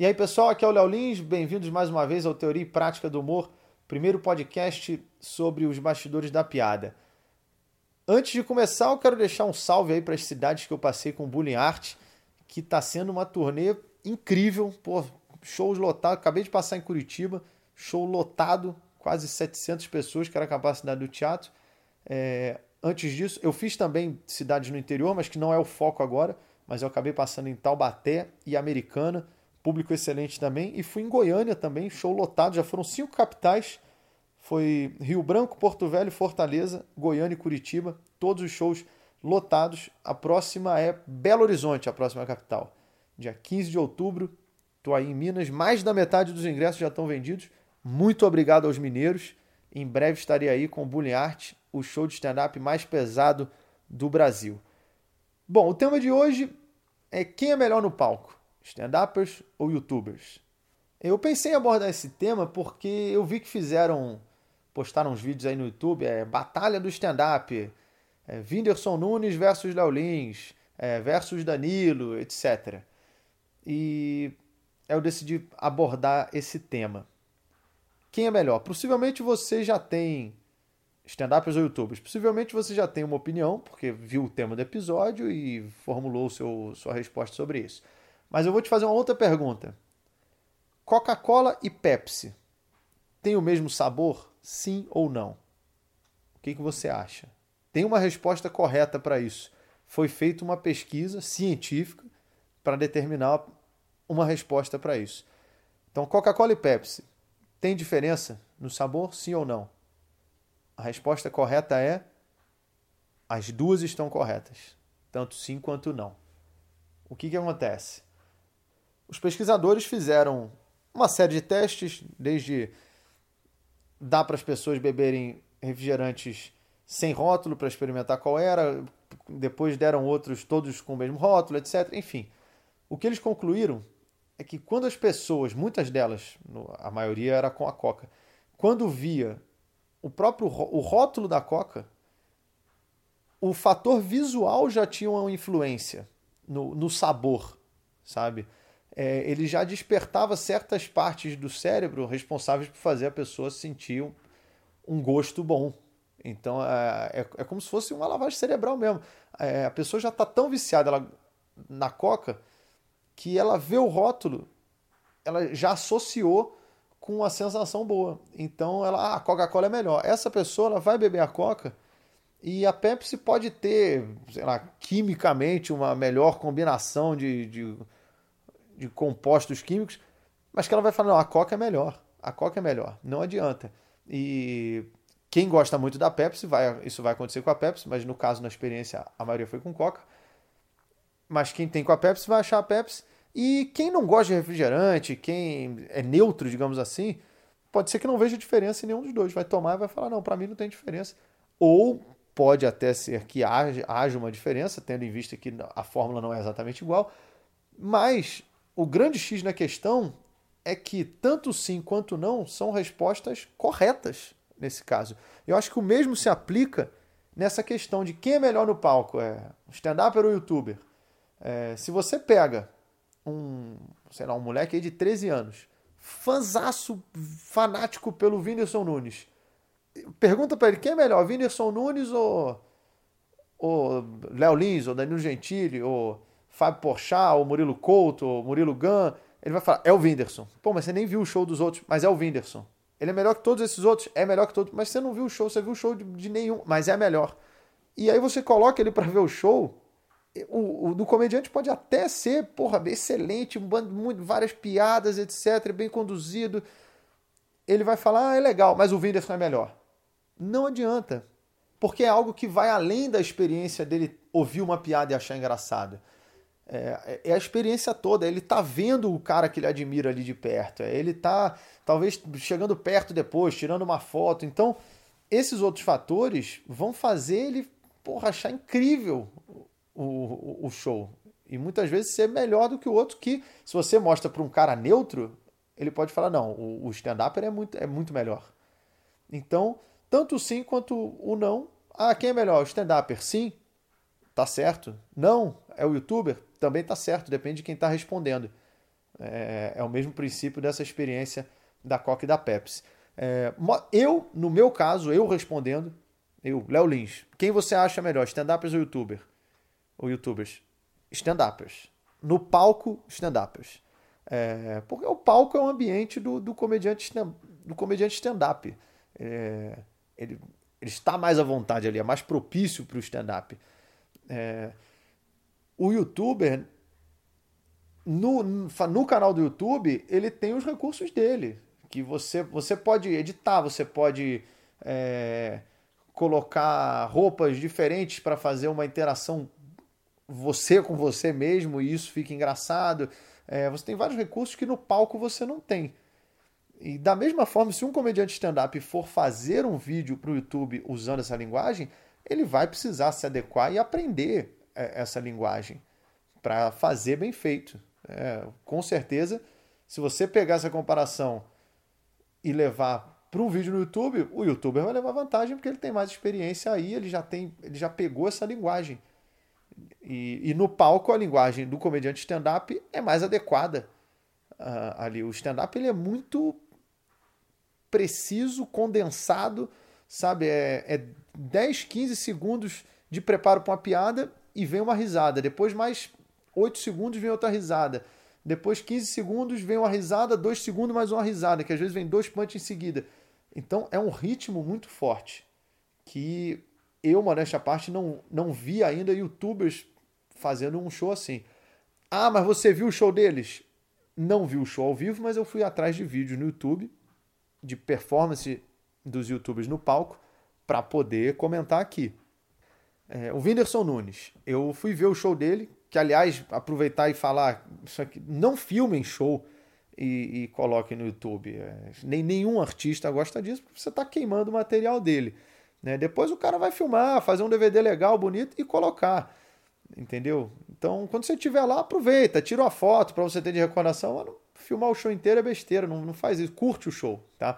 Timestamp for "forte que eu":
394.88-397.22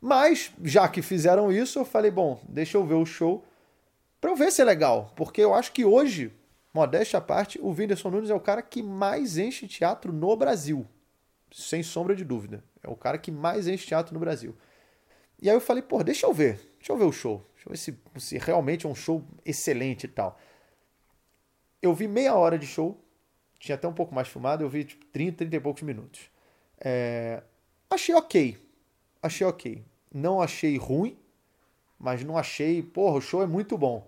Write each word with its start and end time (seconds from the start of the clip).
Mas, 0.00 0.52
já 0.62 0.88
que 0.88 1.02
fizeram 1.02 1.52
isso, 1.52 1.78
eu 1.78 1.84
falei, 1.84 2.10
bom, 2.10 2.40
deixa 2.48 2.76
eu 2.76 2.84
ver 2.84 2.94
o 2.94 3.06
show 3.06 3.44
para 4.20 4.30
eu 4.30 4.36
ver 4.36 4.50
se 4.50 4.60
é 4.60 4.64
legal. 4.64 5.12
Porque 5.16 5.40
eu 5.40 5.54
acho 5.54 5.72
que 5.72 5.84
hoje, 5.84 6.32
modéstia 6.72 7.18
à 7.18 7.22
parte, 7.22 7.58
o 7.60 7.68
Whindersson 7.68 8.10
Nunes 8.10 8.30
é 8.30 8.34
o 8.34 8.40
cara 8.40 8.62
que 8.62 8.82
mais 8.82 9.38
enche 9.38 9.66
teatro 9.66 10.12
no 10.12 10.36
Brasil. 10.36 10.86
Sem 11.52 11.82
sombra 11.82 12.14
de 12.14 12.24
dúvida. 12.24 12.62
É 12.82 12.88
o 12.88 12.96
cara 12.96 13.18
que 13.18 13.30
mais 13.30 13.66
enche 13.68 13.86
teatro 13.86 14.14
no 14.14 14.20
Brasil. 14.20 14.56
E 15.40 15.48
aí 15.48 15.54
eu 15.54 15.60
falei, 15.60 15.82
pô, 15.82 16.02
deixa 16.02 16.26
eu 16.26 16.32
ver. 16.32 16.60
Deixa 16.78 16.92
eu 16.92 16.96
ver 16.96 17.04
o 17.04 17.12
show. 17.12 17.44
Deixa 17.54 17.68
eu 17.68 17.72
ver 17.72 17.78
se, 17.78 18.26
se 18.26 18.38
realmente 18.38 18.86
é 18.86 18.88
um 18.88 18.94
show 18.94 19.24
excelente 19.44 20.04
e 20.04 20.08
tal. 20.08 20.38
Eu 21.80 21.94
vi 21.94 22.08
meia 22.08 22.34
hora 22.34 22.58
de 22.58 22.66
show. 22.66 23.00
Tinha 23.58 23.76
até 23.76 23.86
um 23.86 23.92
pouco 23.92 24.14
mais 24.14 24.28
filmado. 24.28 24.64
Eu 24.64 24.68
vi 24.68 24.84
tipo, 24.84 25.04
30, 25.06 25.38
30 25.38 25.56
e 25.56 25.60
poucos 25.60 25.82
minutos. 25.82 26.30
É... 26.80 27.42
Achei 27.88 28.14
ok. 28.14 28.58
Achei 29.22 29.46
ok. 29.46 29.84
Não 30.12 30.40
achei 30.40 30.76
ruim 30.76 31.16
mas 31.98 32.24
não 32.24 32.38
achei. 32.38 32.82
Porra, 32.82 33.16
o 33.16 33.20
show 33.20 33.42
é 33.42 33.46
muito 33.46 33.76
bom. 33.76 34.06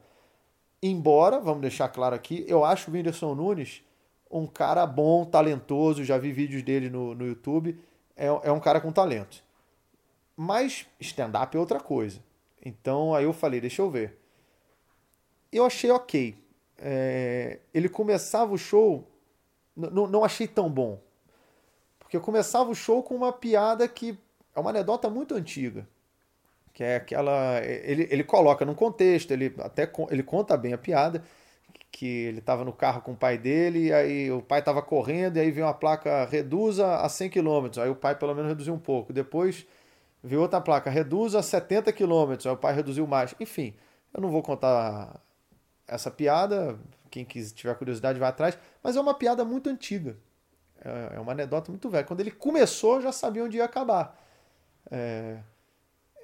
Embora, 0.82 1.40
vamos 1.40 1.60
deixar 1.60 1.88
claro 1.88 2.14
aqui, 2.14 2.44
eu 2.48 2.64
acho 2.64 2.90
o 2.90 2.94
Whindersson 2.94 3.34
Nunes 3.34 3.82
um 4.30 4.46
cara 4.46 4.86
bom, 4.86 5.24
talentoso, 5.24 6.04
já 6.04 6.16
vi 6.16 6.30
vídeos 6.30 6.62
dele 6.62 6.88
no, 6.88 7.14
no 7.14 7.26
YouTube. 7.26 7.78
É, 8.16 8.26
é 8.26 8.52
um 8.52 8.60
cara 8.60 8.80
com 8.80 8.92
talento. 8.92 9.42
Mas 10.36 10.86
stand-up 11.00 11.56
é 11.56 11.60
outra 11.60 11.80
coisa. 11.80 12.22
Então 12.64 13.14
aí 13.14 13.24
eu 13.24 13.32
falei, 13.32 13.60
deixa 13.60 13.82
eu 13.82 13.90
ver. 13.90 14.18
Eu 15.50 15.66
achei 15.66 15.90
ok. 15.90 16.36
É, 16.78 17.58
ele 17.74 17.88
começava 17.88 18.52
o 18.54 18.58
show, 18.58 19.06
não 19.76 20.24
achei 20.24 20.46
tão 20.46 20.70
bom. 20.70 21.00
Porque 21.98 22.18
começava 22.20 22.70
o 22.70 22.74
show 22.74 23.02
com 23.02 23.16
uma 23.16 23.32
piada 23.32 23.86
que 23.88 24.16
é 24.54 24.60
uma 24.60 24.70
anedota 24.70 25.10
muito 25.10 25.34
antiga 25.34 25.86
que 26.72 26.84
é 26.84 26.96
aquela 26.96 27.60
ele, 27.64 28.08
ele 28.10 28.24
coloca 28.24 28.64
num 28.64 28.74
contexto, 28.74 29.30
ele 29.32 29.54
até 29.58 29.90
ele 30.10 30.22
conta 30.22 30.56
bem 30.56 30.72
a 30.72 30.78
piada 30.78 31.22
que 31.90 32.06
ele 32.06 32.38
estava 32.38 32.64
no 32.64 32.72
carro 32.72 33.02
com 33.02 33.12
o 33.12 33.16
pai 33.16 33.36
dele 33.36 33.86
e 33.86 33.92
aí 33.92 34.30
o 34.30 34.40
pai 34.40 34.60
estava 34.60 34.80
correndo 34.80 35.36
e 35.36 35.40
aí 35.40 35.50
veio 35.50 35.66
uma 35.66 35.74
placa 35.74 36.24
reduza 36.24 36.96
a 36.96 37.08
100 37.08 37.30
km, 37.30 37.80
aí 37.82 37.90
o 37.90 37.96
pai 37.96 38.14
pelo 38.14 38.34
menos 38.34 38.48
reduziu 38.48 38.74
um 38.74 38.78
pouco. 38.78 39.12
Depois 39.12 39.66
veio 40.22 40.40
outra 40.40 40.60
placa 40.60 40.90
reduza 40.90 41.38
a 41.40 41.42
70 41.42 41.92
km, 41.92 42.36
aí 42.46 42.52
o 42.52 42.56
pai 42.56 42.74
reduziu 42.74 43.06
mais. 43.06 43.34
Enfim, 43.40 43.74
eu 44.14 44.20
não 44.20 44.30
vou 44.30 44.42
contar 44.42 45.20
essa 45.86 46.10
piada, 46.10 46.78
quem 47.10 47.24
quiser 47.24 47.54
tiver 47.54 47.74
curiosidade 47.74 48.18
vai 48.18 48.28
atrás, 48.28 48.56
mas 48.82 48.96
é 48.96 49.00
uma 49.00 49.14
piada 49.14 49.44
muito 49.44 49.68
antiga. 49.68 50.16
É, 50.82 51.16
é 51.16 51.20
uma 51.20 51.32
anedota 51.32 51.70
muito 51.70 51.90
velha. 51.90 52.04
Quando 52.04 52.20
ele 52.20 52.30
começou, 52.30 53.00
já 53.00 53.12
sabia 53.12 53.44
onde 53.44 53.56
ia 53.56 53.64
acabar. 53.64 54.16
É, 54.90 55.38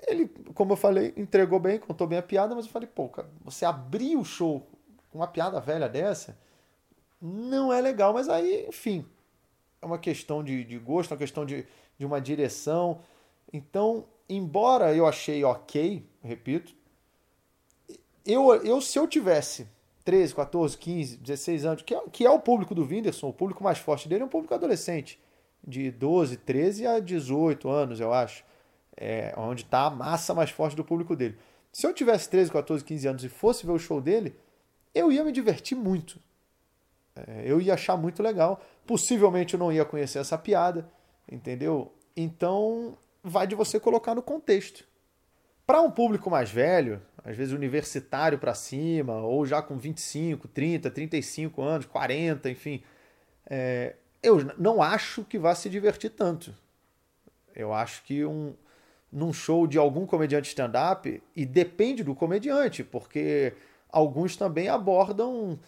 ele, 0.07 0.31
como 0.55 0.73
eu 0.73 0.77
falei, 0.77 1.13
entregou 1.17 1.59
bem, 1.59 1.79
contou 1.79 2.07
bem 2.07 2.19
a 2.19 2.23
piada, 2.23 2.55
mas 2.55 2.67
eu 2.67 2.71
falei, 2.71 2.89
pô, 2.89 3.09
cara, 3.09 3.29
você 3.45 3.65
abrir 3.65 4.17
o 4.17 4.25
show 4.25 4.67
com 5.11 5.19
uma 5.19 5.27
piada 5.27 5.61
velha 5.61 5.89
dessa 5.89 6.39
não 7.21 7.73
é 7.73 7.81
legal. 7.81 8.13
Mas 8.13 8.29
aí, 8.29 8.67
enfim, 8.69 9.05
é 9.83 9.87
uma 9.87 9.99
questão 9.99 10.45
de, 10.45 10.65
de 10.65 10.79
gosto, 10.79 11.11
é 11.11 11.15
uma 11.15 11.19
questão 11.19 11.45
de, 11.45 11.67
de 11.99 12.07
uma 12.07 12.21
direção. 12.21 13.01
Então, 13.53 14.05
embora 14.29 14.95
eu 14.95 15.07
achei 15.07 15.43
ok, 15.45 16.05
repito, 16.23 16.75
eu, 18.25 18.55
eu 18.65 18.81
se 18.81 18.99
eu 18.99 19.07
tivesse 19.07 19.69
13, 20.05 20.35
14, 20.35 20.79
15, 20.79 21.17
16 21.17 21.65
anos, 21.65 21.83
que 21.83 21.95
é, 21.95 22.01
que 22.13 22.25
é 22.25 22.31
o 22.31 22.39
público 22.39 22.75
do 22.75 22.85
Whindersson, 22.85 23.29
o 23.29 23.33
público 23.33 23.65
mais 23.65 23.79
forte 23.79 24.09
dele 24.09 24.23
é 24.23 24.27
um 24.27 24.29
público 24.29 24.55
adolescente, 24.55 25.19
de 25.67 25.91
12, 25.91 26.37
13 26.37 26.87
a 26.87 27.01
18 27.01 27.69
anos, 27.69 27.99
eu 27.99 28.13
acho 28.13 28.45
é, 28.97 29.35
onde 29.37 29.62
está 29.62 29.87
a 29.87 29.91
massa 29.91 30.35
mais 30.35 30.50
forte 30.50 30.76
do 30.76 30.85
público 30.85 31.15
dele. 31.15 31.38
Se 31.73 31.87
eu 31.87 31.93
tivesse 31.93 32.31
13, 32.31 32.50
14, 32.50 32.85
15 32.85 33.09
anos 33.09 33.25
e 33.25 33.29
fosse 33.29 33.67
ver 33.67 33.73
o 33.73 33.79
show 33.79 34.00
dele, 34.00 34.35
eu 34.95 35.12
ia 35.12 35.23
me 35.23 35.31
divertir 35.31 35.76
muito. 35.76 36.19
É, 37.15 37.43
eu 37.45 37.61
ia 37.61 37.75
achar 37.75 37.97
muito 37.97 38.23
legal. 38.23 38.62
Possivelmente 38.87 39.55
eu 39.55 39.61
não 39.61 39.73
ia 39.73 39.85
conhecer 39.85 40.19
essa 40.19 40.38
piada, 40.38 40.88
entendeu? 41.31 41.93
Então 42.17 42.97
vai 43.23 43.47
de 43.47 43.55
você 43.55 43.79
colocar 43.79 44.15
no 44.15 44.23
contexto. 44.23 44.85
Para 45.67 45.83
um 45.83 45.91
público 45.91 46.31
mais 46.31 46.49
velho, 46.49 47.03
às 47.25 47.37
vezes 47.37 47.53
universitário 47.53 48.38
para 48.38 48.55
cima, 48.55 49.17
ou 49.17 49.45
já 49.45 49.61
com 49.61 49.76
25, 49.76 50.47
30, 50.47 50.91
35 50.91 51.61
anos, 51.61 51.87
40, 51.87 52.49
enfim, 52.49 52.83
é, 53.45 53.97
eu 54.23 54.38
não 54.57 54.81
acho 54.81 55.25
que 55.25 55.38
vá 55.38 55.55
se 55.55 55.69
divertir 55.69 56.11
tanto. 56.11 56.55
Eu 57.55 57.73
acho 57.73 58.05
que 58.05 58.25
um, 58.25 58.55
num 59.16 59.32
show 59.32 59.66
de 59.66 59.78
algum 59.78 60.04
comediante 60.04 60.49
stand-up 60.49 61.23
e 61.35 61.46
depende 61.46 62.04
do 62.04 62.14
comediante, 62.14 62.85
porque 62.85 63.54
alguns 63.88 64.37
também 64.37 64.68
abordam. 64.68 65.58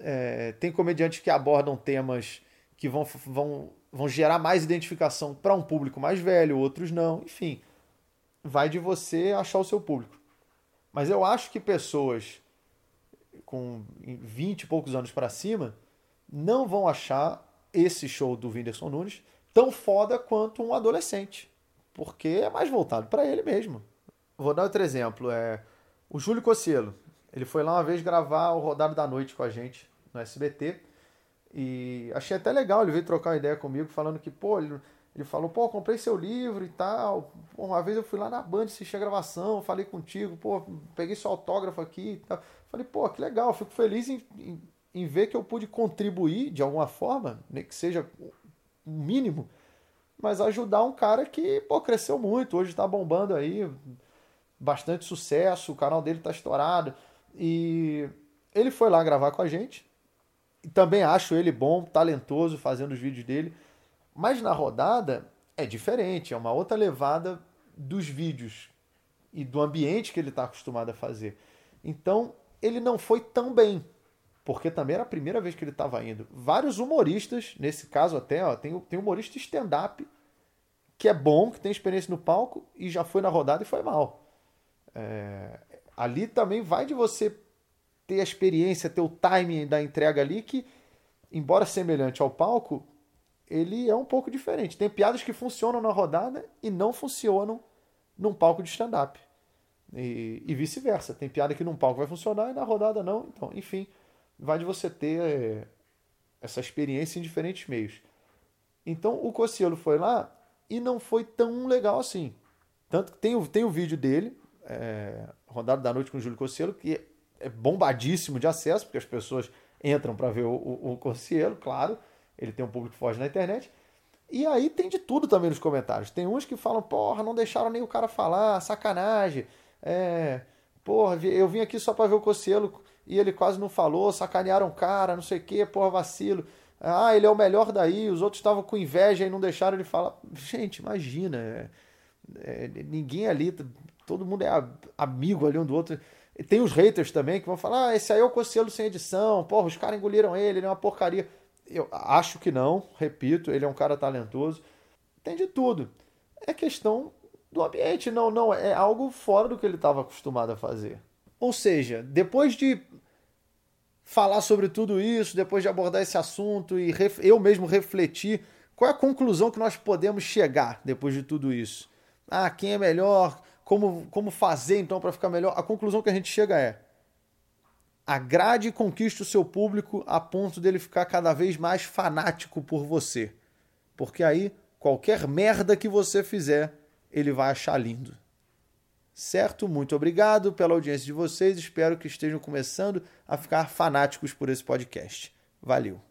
É, 0.00 0.52
tem 0.52 0.72
comediantes 0.72 1.20
que 1.20 1.30
abordam 1.30 1.76
temas 1.76 2.42
que 2.76 2.88
vão, 2.88 3.04
vão 3.26 3.70
vão 3.92 4.08
gerar 4.08 4.38
mais 4.38 4.64
identificação 4.64 5.34
para 5.34 5.54
um 5.54 5.62
público 5.62 5.98
mais 5.98 6.20
velho, 6.20 6.58
outros 6.58 6.90
não, 6.90 7.22
enfim. 7.22 7.60
Vai 8.42 8.68
de 8.68 8.78
você 8.78 9.32
achar 9.36 9.58
o 9.58 9.64
seu 9.64 9.80
público. 9.80 10.18
Mas 10.92 11.10
eu 11.10 11.24
acho 11.24 11.50
que 11.50 11.60
pessoas 11.60 12.40
com 13.44 13.84
20 14.00 14.62
e 14.62 14.66
poucos 14.66 14.94
anos 14.94 15.12
para 15.12 15.28
cima 15.28 15.76
não 16.30 16.66
vão 16.66 16.88
achar 16.88 17.46
esse 17.72 18.08
show 18.08 18.36
do 18.36 18.48
Whindersson 18.48 18.88
Nunes 18.88 19.22
tão 19.52 19.70
foda 19.70 20.18
quanto 20.18 20.62
um 20.62 20.74
adolescente, 20.74 21.50
porque 21.94 22.28
é 22.28 22.50
mais 22.50 22.70
voltado 22.70 23.06
para 23.08 23.24
ele 23.24 23.42
mesmo. 23.42 23.82
Vou 24.36 24.54
dar 24.54 24.64
outro 24.64 24.82
exemplo, 24.82 25.30
é 25.30 25.62
o 26.08 26.18
Júlio 26.18 26.42
Cocielo. 26.42 26.94
Ele 27.32 27.44
foi 27.44 27.62
lá 27.62 27.74
uma 27.74 27.84
vez 27.84 28.02
gravar 28.02 28.50
o 28.52 28.60
Rodado 28.60 28.94
da 28.94 29.06
Noite 29.06 29.34
com 29.34 29.42
a 29.42 29.50
gente 29.50 29.88
no 30.12 30.20
SBT 30.20 30.80
e 31.52 32.12
achei 32.14 32.36
até 32.36 32.52
legal, 32.52 32.82
ele 32.82 32.92
veio 32.92 33.04
trocar 33.04 33.30
uma 33.30 33.36
ideia 33.36 33.56
comigo 33.56 33.88
falando 33.88 34.18
que, 34.18 34.30
pô, 34.30 34.58
ele, 34.58 34.80
ele 35.14 35.24
falou, 35.24 35.48
pô, 35.50 35.68
comprei 35.68 35.98
seu 35.98 36.16
livro 36.16 36.64
e 36.64 36.68
tal. 36.68 37.32
Pô, 37.54 37.66
uma 37.66 37.82
vez 37.82 37.96
eu 37.96 38.02
fui 38.02 38.18
lá 38.18 38.30
na 38.30 38.40
Band 38.40 38.64
assistir 38.64 38.96
a 38.96 39.00
gravação, 39.00 39.62
falei 39.62 39.84
contigo, 39.84 40.36
pô, 40.36 40.62
peguei 40.94 41.16
seu 41.16 41.30
autógrafo 41.30 41.80
aqui 41.80 42.12
e 42.12 42.16
tal. 42.18 42.42
Falei, 42.70 42.86
pô, 42.86 43.08
que 43.08 43.20
legal, 43.20 43.52
fico 43.52 43.72
feliz 43.72 44.08
em, 44.08 44.24
em, 44.38 44.62
em 44.94 45.06
ver 45.06 45.26
que 45.26 45.36
eu 45.36 45.42
pude 45.42 45.66
contribuir 45.66 46.50
de 46.50 46.62
alguma 46.62 46.86
forma, 46.86 47.42
nem 47.50 47.64
que 47.64 47.74
seja 47.74 48.08
o 48.86 48.90
mínimo, 48.90 49.48
mas 50.22 50.40
ajudar 50.40 50.82
um 50.84 50.92
cara 50.92 51.24
que, 51.24 51.60
pô, 51.62 51.80
cresceu 51.80 52.18
muito, 52.18 52.56
hoje 52.56 52.74
tá 52.74 52.86
bombando 52.86 53.34
aí, 53.34 53.70
bastante 54.58 55.04
sucesso, 55.04 55.72
o 55.72 55.76
canal 55.76 56.02
dele 56.02 56.20
tá 56.20 56.30
estourado. 56.30 56.94
E 57.34 58.08
ele 58.54 58.70
foi 58.70 58.90
lá 58.90 59.02
gravar 59.02 59.30
com 59.30 59.42
a 59.42 59.48
gente. 59.48 59.88
E 60.62 60.68
também 60.68 61.02
acho 61.02 61.34
ele 61.34 61.50
bom, 61.50 61.84
talentoso, 61.84 62.58
fazendo 62.58 62.92
os 62.92 62.98
vídeos 62.98 63.24
dele. 63.24 63.54
Mas 64.14 64.42
na 64.42 64.52
rodada 64.52 65.26
é 65.56 65.64
diferente, 65.64 66.34
é 66.34 66.36
uma 66.36 66.52
outra 66.52 66.76
levada 66.76 67.40
dos 67.76 68.06
vídeos 68.06 68.68
e 69.32 69.44
do 69.44 69.60
ambiente 69.60 70.12
que 70.12 70.20
ele 70.20 70.28
está 70.28 70.44
acostumado 70.44 70.90
a 70.90 70.94
fazer. 70.94 71.38
Então, 71.82 72.34
ele 72.60 72.80
não 72.80 72.98
foi 72.98 73.20
tão 73.20 73.54
bem, 73.54 73.84
porque 74.52 74.68
também 74.68 74.94
era 74.94 75.04
a 75.04 75.06
primeira 75.06 75.40
vez 75.40 75.54
que 75.54 75.62
ele 75.62 75.70
estava 75.70 76.02
indo. 76.02 76.26
Vários 76.28 76.80
humoristas, 76.80 77.54
nesse 77.56 77.86
caso 77.86 78.16
até, 78.16 78.44
ó, 78.44 78.56
tem, 78.56 78.76
tem 78.80 78.98
humorista 78.98 79.38
stand-up 79.38 80.04
que 80.98 81.08
é 81.08 81.14
bom, 81.14 81.52
que 81.52 81.60
tem 81.60 81.70
experiência 81.70 82.10
no 82.10 82.18
palco 82.18 82.66
e 82.74 82.90
já 82.90 83.04
foi 83.04 83.22
na 83.22 83.28
rodada 83.28 83.62
e 83.62 83.64
foi 83.64 83.80
mal. 83.80 84.28
É, 84.92 85.60
ali 85.96 86.26
também 86.26 86.62
vai 86.62 86.84
de 86.84 86.92
você 86.94 87.38
ter 88.08 88.18
a 88.18 88.24
experiência, 88.24 88.90
ter 88.90 89.00
o 89.00 89.08
timing 89.08 89.68
da 89.68 89.80
entrega 89.80 90.20
ali, 90.20 90.42
que, 90.42 90.66
embora 91.30 91.64
semelhante 91.64 92.20
ao 92.20 92.28
palco, 92.28 92.84
ele 93.46 93.88
é 93.88 93.94
um 93.94 94.04
pouco 94.04 94.32
diferente. 94.32 94.76
Tem 94.76 94.90
piadas 94.90 95.22
que 95.22 95.32
funcionam 95.32 95.80
na 95.80 95.92
rodada 95.92 96.44
e 96.60 96.70
não 96.70 96.92
funcionam 96.92 97.62
num 98.18 98.34
palco 98.34 98.64
de 98.64 98.68
stand-up. 98.68 99.16
E, 99.94 100.42
e 100.44 100.54
vice-versa. 100.56 101.14
Tem 101.14 101.28
piada 101.28 101.54
que 101.54 101.62
num 101.62 101.76
palco 101.76 101.98
vai 101.98 102.08
funcionar 102.08 102.50
e 102.50 102.52
na 102.52 102.64
rodada 102.64 103.00
não. 103.00 103.28
Então, 103.32 103.52
enfim, 103.54 103.86
vai 104.40 104.58
de 104.58 104.64
você 104.64 104.88
ter 104.88 105.20
é, 105.20 105.66
essa 106.40 106.60
experiência 106.60 107.18
em 107.18 107.22
diferentes 107.22 107.68
meios. 107.68 108.00
Então, 108.84 109.14
o 109.14 109.32
Cossielo 109.32 109.76
foi 109.76 109.98
lá 109.98 110.34
e 110.68 110.80
não 110.80 110.98
foi 110.98 111.24
tão 111.24 111.66
legal 111.66 112.00
assim. 112.00 112.34
Tanto 112.88 113.12
que 113.12 113.18
tem, 113.18 113.36
o, 113.36 113.46
tem 113.46 113.64
o 113.64 113.70
vídeo 113.70 113.96
dele, 113.96 114.36
é, 114.64 115.28
Rodada 115.46 115.82
da 115.82 115.92
Noite 115.92 116.10
com 116.10 116.18
o 116.18 116.20
Júlio 116.20 116.38
Cossielo, 116.38 116.72
que 116.72 117.00
é 117.38 117.48
bombadíssimo 117.48 118.38
de 118.38 118.46
acesso, 118.46 118.86
porque 118.86 118.98
as 118.98 119.04
pessoas 119.04 119.50
entram 119.82 120.14
para 120.16 120.30
ver 120.30 120.44
o, 120.44 120.52
o, 120.52 120.92
o 120.92 120.96
Cossielo, 120.96 121.56
claro, 121.56 121.98
ele 122.38 122.52
tem 122.52 122.64
um 122.64 122.70
público 122.70 122.96
forte 122.96 123.18
na 123.18 123.26
internet. 123.26 123.70
E 124.30 124.46
aí 124.46 124.70
tem 124.70 124.88
de 124.88 124.98
tudo 124.98 125.26
também 125.26 125.50
nos 125.50 125.58
comentários. 125.58 126.10
Tem 126.10 126.26
uns 126.26 126.44
que 126.44 126.56
falam, 126.56 126.80
porra, 126.80 127.22
não 127.22 127.34
deixaram 127.34 127.68
nem 127.68 127.82
o 127.82 127.86
cara 127.86 128.06
falar, 128.06 128.60
sacanagem. 128.60 129.46
É, 129.82 130.42
porra, 130.84 131.16
eu 131.26 131.48
vim 131.48 131.60
aqui 131.60 131.78
só 131.80 131.92
para 131.92 132.06
ver 132.06 132.14
o 132.14 132.20
Cossielo 132.20 132.80
e 133.10 133.18
ele 133.18 133.32
quase 133.32 133.58
não 133.58 133.68
falou, 133.68 134.12
sacanearam 134.12 134.68
o 134.68 134.72
cara, 134.72 135.16
não 135.16 135.22
sei 135.22 135.38
o 135.38 135.42
que, 135.42 135.66
porra, 135.66 135.90
vacilo. 135.90 136.46
Ah, 136.80 137.14
ele 137.16 137.26
é 137.26 137.30
o 137.30 137.34
melhor 137.34 137.72
daí, 137.72 138.08
os 138.08 138.22
outros 138.22 138.38
estavam 138.38 138.62
com 138.62 138.76
inveja 138.76 139.26
e 139.26 139.30
não 139.30 139.40
deixaram 139.40 139.76
ele 139.76 139.82
falar. 139.82 140.16
Gente, 140.32 140.76
imagina. 140.76 141.36
É, 141.36 141.70
é, 142.36 142.68
ninguém 142.84 143.26
ali, 143.26 143.50
todo 144.06 144.24
mundo 144.24 144.42
é 144.42 144.64
amigo 144.96 145.44
ali 145.44 145.58
um 145.58 145.66
do 145.66 145.74
outro. 145.74 146.00
E 146.38 146.44
tem 146.44 146.60
os 146.60 146.70
haters 146.70 147.10
também 147.10 147.40
que 147.40 147.46
vão 147.46 147.56
falar: 147.56 147.88
ah, 147.88 147.96
esse 147.96 148.12
aí 148.12 148.20
é 148.20 148.24
o 148.24 148.30
Cossielo 148.30 148.70
sem 148.70 148.86
edição, 148.86 149.42
porra, 149.42 149.66
os 149.66 149.76
caras 149.76 149.98
engoliram 149.98 150.36
ele, 150.36 150.60
ele 150.60 150.66
é 150.66 150.68
uma 150.68 150.76
porcaria. 150.76 151.28
Eu 151.66 151.88
acho 151.90 152.38
que 152.38 152.52
não, 152.52 152.84
repito, 152.96 153.50
ele 153.50 153.64
é 153.64 153.68
um 153.68 153.74
cara 153.74 153.96
talentoso. 153.96 154.62
Tem 155.24 155.34
de 155.34 155.48
tudo. 155.48 155.90
É 156.46 156.54
questão 156.54 157.12
do 157.50 157.60
ambiente, 157.60 158.08
não, 158.08 158.30
não, 158.30 158.54
é 158.54 158.72
algo 158.72 159.10
fora 159.10 159.48
do 159.48 159.58
que 159.58 159.66
ele 159.66 159.74
estava 159.74 160.02
acostumado 160.02 160.52
a 160.52 160.56
fazer. 160.56 161.00
Ou 161.40 161.54
seja, 161.54 162.02
depois 162.02 162.54
de 162.54 162.80
falar 164.04 164.42
sobre 164.42 164.68
tudo 164.68 165.00
isso, 165.00 165.34
depois 165.34 165.62
de 165.62 165.68
abordar 165.68 166.02
esse 166.02 166.18
assunto 166.18 166.78
e 166.78 166.94
eu 167.20 167.40
mesmo 167.40 167.64
refletir 167.64 168.44
qual 168.76 168.90
é 168.90 168.92
a 168.92 168.96
conclusão 168.96 169.50
que 169.50 169.58
nós 169.58 169.76
podemos 169.76 170.22
chegar 170.22 170.80
depois 170.84 171.14
de 171.14 171.22
tudo 171.22 171.52
isso. 171.52 171.88
Ah, 172.30 172.50
quem 172.50 172.74
é 172.74 172.78
melhor? 172.78 173.42
Como, 173.64 174.06
como 174.10 174.30
fazer 174.30 174.78
então 174.78 175.00
para 175.00 175.12
ficar 175.12 175.30
melhor? 175.30 175.54
A 175.56 175.62
conclusão 175.62 176.02
que 176.02 176.10
a 176.10 176.14
gente 176.14 176.30
chega 176.30 176.58
é: 176.58 176.80
agrade 178.06 178.68
e 178.68 178.72
conquiste 178.72 179.22
o 179.22 179.24
seu 179.24 179.44
público 179.44 180.04
a 180.06 180.20
ponto 180.20 180.60
dele 180.60 180.78
ficar 180.78 181.04
cada 181.06 181.32
vez 181.32 181.56
mais 181.56 181.82
fanático 181.82 182.60
por 182.60 182.84
você. 182.84 183.32
Porque 183.96 184.24
aí, 184.24 184.52
qualquer 184.78 185.26
merda 185.28 185.76
que 185.76 185.88
você 185.88 186.24
fizer, 186.24 186.74
ele 187.12 187.32
vai 187.32 187.50
achar 187.50 187.78
lindo. 187.78 188.16
Certo? 189.14 189.68
Muito 189.68 189.94
obrigado 189.94 190.52
pela 190.52 190.74
audiência 190.74 191.06
de 191.06 191.12
vocês. 191.12 191.58
Espero 191.58 191.98
que 191.98 192.06
estejam 192.06 192.38
começando 192.38 193.02
a 193.26 193.36
ficar 193.36 193.68
fanáticos 193.68 194.32
por 194.32 194.48
esse 194.48 194.64
podcast. 194.64 195.34
Valeu! 195.62 196.09